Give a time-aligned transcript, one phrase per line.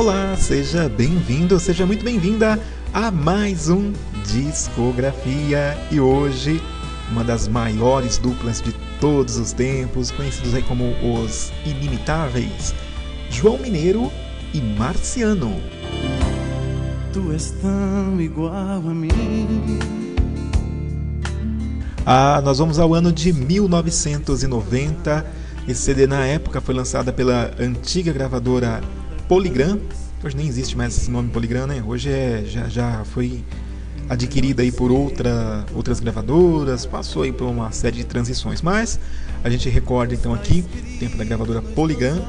[0.00, 2.58] Olá, seja bem-vindo, seja muito bem-vinda
[2.90, 3.92] a mais um
[4.24, 6.58] Discografia e hoje
[7.10, 12.74] uma das maiores duplas de todos os tempos, conhecidos aí como os Inimitáveis,
[13.28, 14.10] João Mineiro
[14.54, 15.60] e Marciano.
[17.12, 19.10] Tu és tão igual a mim.
[22.06, 25.26] Ah, nós vamos ao ano de 1990.
[25.68, 28.80] Esse CD na época foi lançado pela antiga gravadora
[29.30, 29.78] Polygram.
[30.24, 31.84] Hoje nem existe mais esse nome Polygram, né?
[31.86, 33.44] Hoje é, já, já foi
[34.08, 38.60] adquirida aí por outra, outras gravadoras, passou aí por uma série de transições.
[38.60, 38.98] Mas
[39.44, 40.64] a gente recorda então aqui,
[40.98, 42.20] tempo da gravadora Polygram,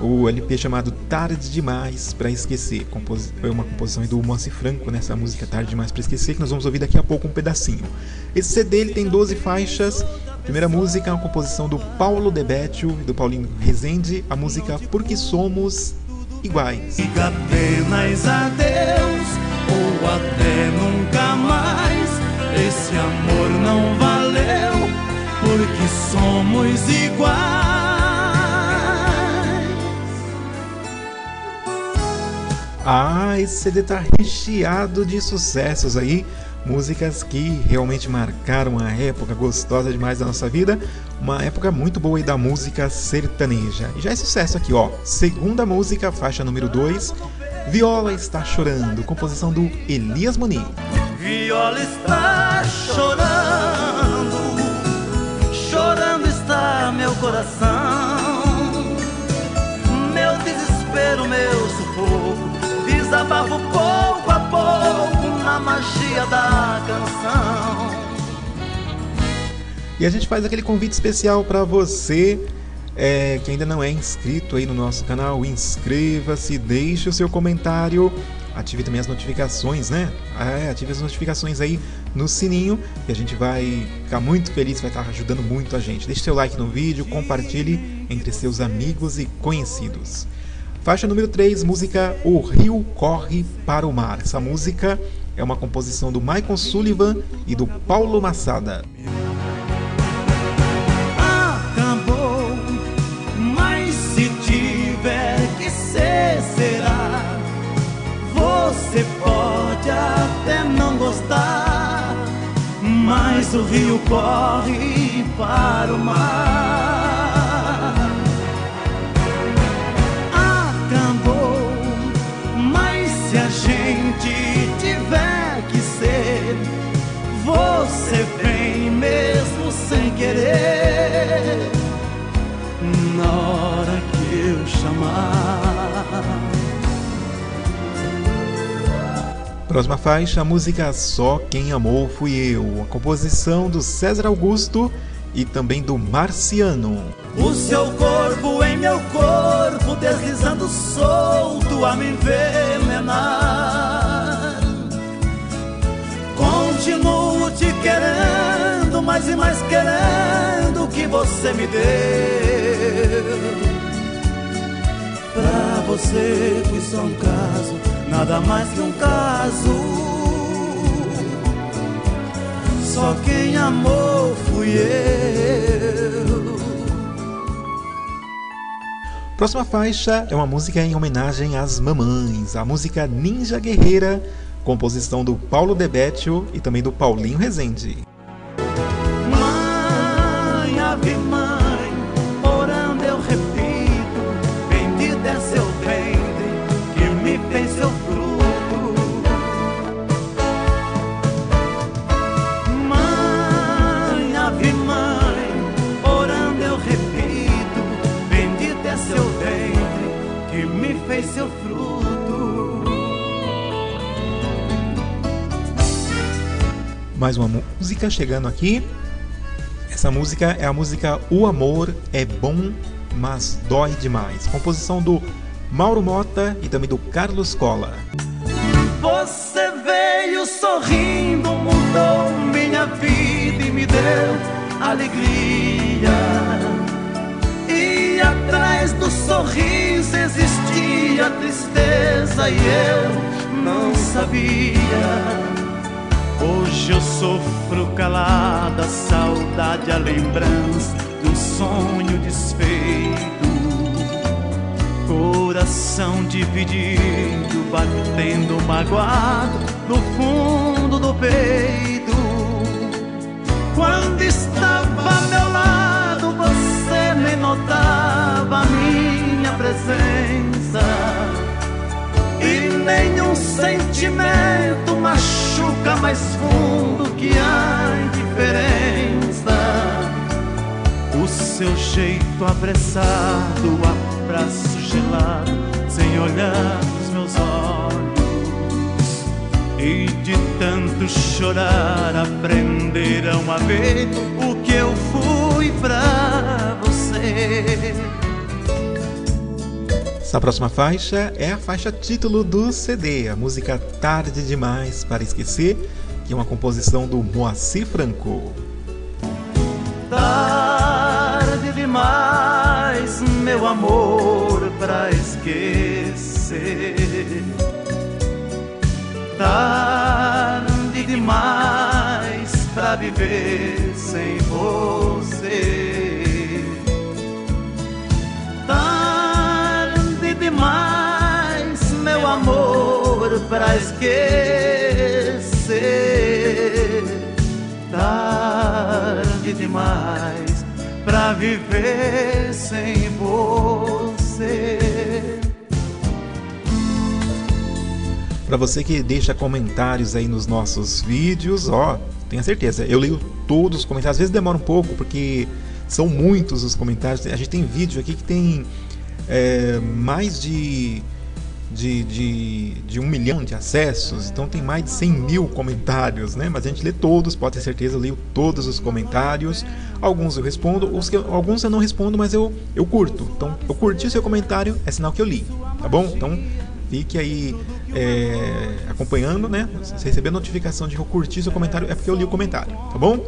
[0.00, 2.86] o LP chamado Tarde Demais para Esquecer.
[3.38, 6.64] Foi uma composição do Moacir Franco nessa música Tarde Demais para Esquecer, que nós vamos
[6.64, 7.84] ouvir daqui a pouco um pedacinho.
[8.34, 10.02] Esse CD ele tem 12 faixas.
[10.44, 15.14] Primeira música é uma composição do Paulo Debetio e do Paulinho Rezende, a música Porque
[15.14, 15.94] Somos
[16.42, 16.96] iguais.
[16.96, 19.28] Diga apenas adeus
[19.70, 22.10] ou até nunca mais.
[22.54, 24.72] Esse amor não valeu
[25.40, 27.62] porque somos iguais.
[32.84, 36.26] Ah, esse CD tá recheado de sucessos aí
[36.64, 40.78] músicas que realmente marcaram uma época gostosa demais da nossa vida,
[41.20, 43.90] uma época muito boa aí da música sertaneja.
[43.96, 44.90] E já é sucesso aqui, ó.
[45.04, 47.14] Segunda música, faixa número 2,
[47.68, 50.64] Viola está chorando, composição do Elias Moni.
[51.18, 54.36] Viola está chorando,
[55.70, 57.81] chorando está meu coração,
[70.02, 72.36] E a gente faz aquele convite especial para você
[72.96, 78.12] é, que ainda não é inscrito aí no nosso canal, inscreva-se, deixe o seu comentário,
[78.52, 80.12] ative também as notificações, né?
[80.40, 81.78] É, ative as notificações aí
[82.16, 86.04] no sininho e a gente vai ficar muito feliz, vai estar ajudando muito a gente.
[86.04, 90.26] Deixe seu like no vídeo, compartilhe entre seus amigos e conhecidos.
[90.82, 94.18] Faixa número 3, música O Rio Corre para o Mar.
[94.20, 95.00] Essa música
[95.36, 98.82] é uma composição do Michael Sullivan e do Paulo Massada.
[113.54, 116.22] O rio corre para o mar.
[120.32, 121.60] Acabou,
[122.56, 124.42] mas se a gente
[127.44, 131.70] você vem mesmo sem querer.
[133.16, 135.41] Na hora que eu chamar.
[139.72, 144.92] Próxima faixa, a música Só Quem Amou Fui Eu, a composição do César Augusto
[145.34, 147.02] e também do Marciano.
[147.38, 153.40] O seu corpo em meu corpo, deslizando solto a me envenenar.
[156.36, 161.80] Continuo te querendo, mais e mais querendo o que você me deu.
[165.32, 167.80] Pra você fui só um caso,
[168.12, 169.74] nada mais que um caso.
[172.84, 176.52] Só quem amou fui eu.
[179.36, 184.22] Próxima faixa é uma música em homenagem às mamães, a música Ninja Guerreira
[184.62, 188.11] composição do Paulo Debetio e também do Paulinho Rezende.
[218.02, 218.82] Música chegando aqui.
[219.90, 222.72] Essa música é a música O Amor é Bom,
[223.16, 224.46] mas Dói Demais.
[224.46, 225.22] Composição do
[225.70, 227.94] Mauro Mota e também do Carlos Cola.
[229.00, 236.10] Você veio sorrindo, mudou minha vida e me deu alegria.
[237.68, 245.41] E atrás do sorriso existia tristeza e eu não sabia.
[246.92, 253.48] Eu sofro calada, saudade, a lembrança de um sonho desfeito.
[255.08, 259.58] Coração dividido, batendo magoado
[259.88, 262.12] no fundo do peito.
[263.74, 265.41] Quando estava meu
[281.94, 283.78] jeito apressado,
[284.24, 285.50] abraço gelado,
[285.90, 289.24] sem olhar nos meus olhos.
[289.78, 294.08] E de tanto chorar, aprenderam a ver
[294.38, 297.94] o que eu fui pra você.
[300.18, 305.76] Essa próxima faixa é a faixa título do CD, a música Tarde Demais para Esquecer,
[306.24, 308.50] que é uma composição do Moacir Franco.
[310.08, 310.51] Tarde
[315.42, 317.42] esquecer.
[319.36, 325.90] Tarde demais para viver sem você.
[330.38, 334.12] demais, meu amor, para esquecer.
[337.92, 340.64] Tarde demais
[341.04, 344.81] para viver sem você.
[348.52, 353.18] Para você que deixa comentários aí nos nossos vídeos, ó, tenha certeza, eu leio
[353.48, 354.16] todos os comentários.
[354.16, 355.48] Às vezes demora um pouco porque
[355.88, 357.26] são muitos os comentários.
[357.26, 358.66] A gente tem vídeo aqui que tem
[359.26, 361.02] é, mais de,
[361.70, 366.50] de, de, de, um milhão de acessos, então tem mais de 100 mil comentários, né?
[366.50, 369.64] Mas a gente lê todos, pode ter certeza, eu leio todos os comentários.
[369.98, 373.26] Alguns eu respondo, os que, alguns eu não respondo, mas eu, eu curto.
[373.34, 375.42] Então, eu curti o seu comentário, é sinal que eu li,
[375.80, 376.04] tá bom?
[376.14, 376.38] Então,
[376.92, 377.56] fique aí
[377.94, 379.66] é, acompanhando, né?
[379.82, 382.76] Se receber notificação de que eu curti seu comentário, é porque eu li o comentário,
[382.92, 383.24] tá bom?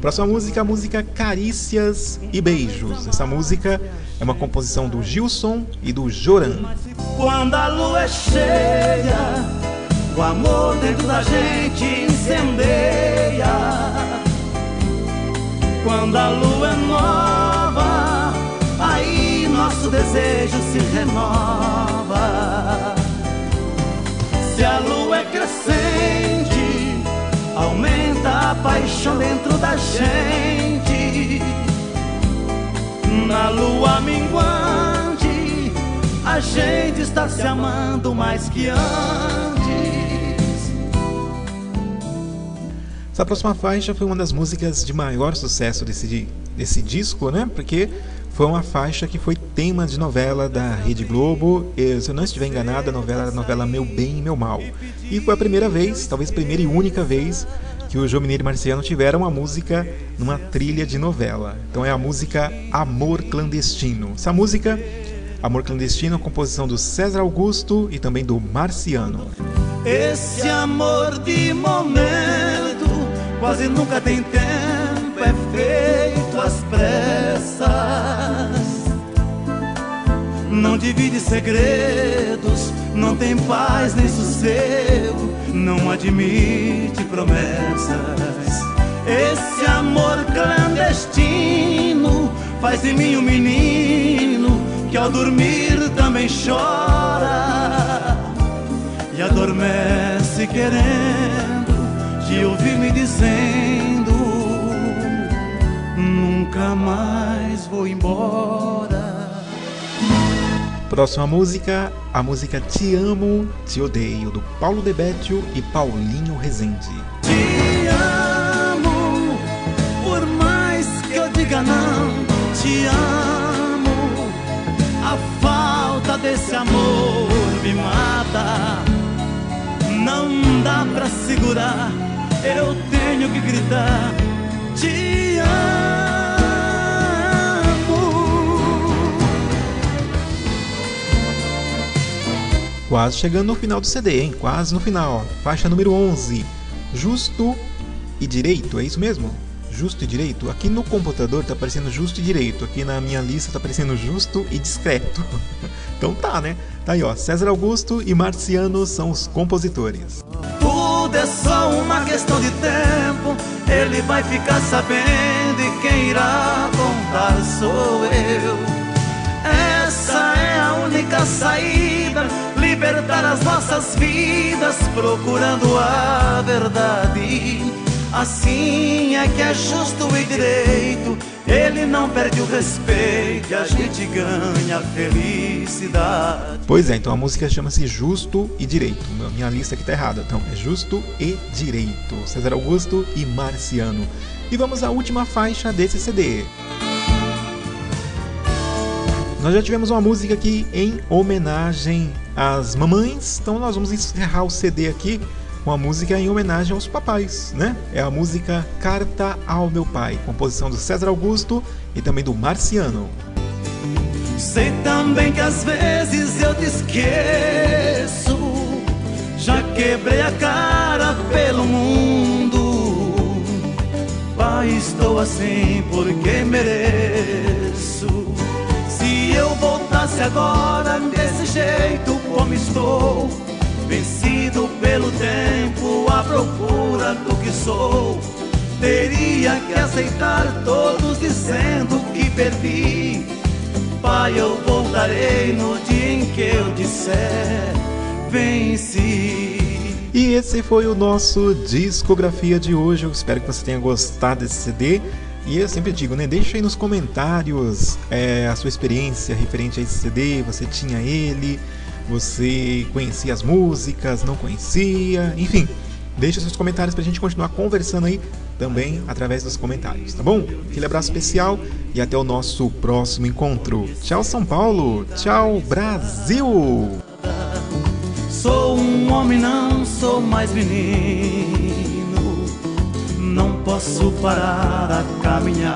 [0.00, 3.06] Próxima música, a música Carícias e Beijos.
[3.06, 3.78] Essa música
[4.18, 6.56] é uma composição do Gilson e do Joran.
[7.18, 9.44] Quando a lua é cheia,
[10.16, 13.46] o amor dentro da gente incendeia.
[15.84, 18.32] Quando a lua é nova,
[18.78, 21.71] aí nosso desejo se renova.
[29.02, 31.40] Paixão dentro da gente.
[33.26, 35.72] Na lua minguante,
[36.24, 38.78] a gente está se amando mais que antes.
[43.12, 47.50] Essa próxima faixa foi uma das músicas de maior sucesso desse, desse disco, né?
[47.52, 47.88] Porque
[48.30, 51.72] foi uma faixa que foi tema de novela da Rede Globo.
[51.76, 54.36] E, se eu não estiver enganado, a novela era a novela Meu Bem e Meu
[54.36, 54.62] Mal.
[55.10, 57.46] E foi a primeira vez, talvez primeira e única vez,
[57.92, 59.86] que o João Mineiro e Marciano tiveram uma música
[60.18, 61.58] numa trilha de novela.
[61.70, 64.12] Então é a música Amor Clandestino.
[64.14, 64.80] Essa música,
[65.42, 69.30] Amor Clandestino, é composição do César Augusto e também do Marciano.
[69.84, 72.88] Esse amor de momento
[73.38, 77.68] quase nunca tem tempo, é feito às pressas.
[80.50, 88.62] Não divide segredos, não tem paz nem sossego não admite promessas.
[89.06, 98.16] Esse amor clandestino faz de mim um menino que ao dormir também chora
[99.16, 101.72] e adormece querendo
[102.28, 104.12] de ouvir me dizendo
[105.96, 108.91] nunca mais vou embora.
[110.92, 116.90] Próxima música, a música Te Amo, Te Odeio, do Paulo Debetio e Paulinho Rezende.
[117.22, 119.38] Te amo,
[120.04, 122.10] por mais que eu diga não,
[122.60, 124.28] te amo.
[125.02, 127.30] A falta desse amor
[127.62, 128.84] me mata.
[130.04, 131.90] Não dá pra segurar,
[132.44, 134.12] eu tenho que gritar.
[134.76, 135.81] Te amo.
[142.92, 144.34] Quase chegando no final do CD, hein?
[144.38, 145.24] Quase no final.
[145.42, 146.44] Faixa número 11.
[146.92, 147.56] Justo
[148.20, 149.34] e direito, é isso mesmo?
[149.70, 150.50] Justo e direito?
[150.50, 152.66] Aqui no computador tá aparecendo justo e direito.
[152.66, 155.24] Aqui na minha lista tá aparecendo justo e discreto.
[155.96, 156.54] então tá, né?
[156.84, 157.16] Tá aí, ó.
[157.16, 160.22] César Augusto e Marciano são os compositores.
[160.60, 163.34] Tudo é só uma questão de tempo.
[163.70, 168.82] Ele vai ficar sabendo e quem irá contar sou eu.
[169.82, 172.28] Essa é a única saída,
[172.82, 177.60] libertar as nossas vidas, procurando a verdade.
[178.12, 184.80] Assim é que é justo e direito, ele não perde o respeito, a gente ganha
[184.94, 186.58] felicidade.
[186.66, 189.04] Pois é, então a música chama-se Justo e Direito.
[189.32, 192.16] Minha lista aqui tá errada, então é Justo e Direito.
[192.26, 194.06] César Augusto e Marciano.
[194.50, 196.44] E vamos à última faixa desse CD.
[199.42, 204.50] Nós já tivemos uma música aqui em homenagem às mamães, então nós vamos encerrar o
[204.50, 205.20] CD aqui
[205.64, 207.76] com a música em homenagem aos papais, né?
[207.92, 211.60] É a música Carta ao Meu Pai, composição do César Augusto
[211.92, 213.10] e também do Marciano.
[214.38, 218.38] Sei também que às vezes eu te esqueço,
[219.38, 223.42] já quebrei a cara pelo mundo
[224.36, 228.21] Pai, estou assim porque mereço.
[229.32, 233.30] Se eu voltasse agora desse jeito como estou,
[233.88, 238.20] vencido pelo tempo, à procura do que sou,
[238.78, 243.24] teria que aceitar todos dizendo que perdi.
[244.02, 247.72] Pai, eu voltarei no dia em que eu disser
[248.28, 249.96] venci.
[250.12, 253.04] E esse foi o nosso discografia de hoje.
[253.04, 255.00] Eu espero que você tenha gostado desse CD.
[255.46, 256.26] E eu sempre digo, né?
[256.26, 260.42] Deixa aí nos comentários é, a sua experiência referente a esse CD.
[260.42, 261.58] Você tinha ele?
[262.08, 264.22] Você conhecia as músicas?
[264.24, 265.34] Não conhecia?
[265.36, 265.68] Enfim,
[266.16, 268.20] deixa seus comentários pra gente continuar conversando aí
[268.58, 270.44] também através dos comentários, tá bom?
[270.70, 271.58] Aquele abraço especial
[271.94, 273.88] e até o nosso próximo encontro.
[274.02, 275.04] Tchau, São Paulo!
[275.16, 276.90] Tchau, Brasil!
[278.30, 281.41] Sou um homem, não sou mais menino.
[283.72, 285.72] Posso parar a caminhada.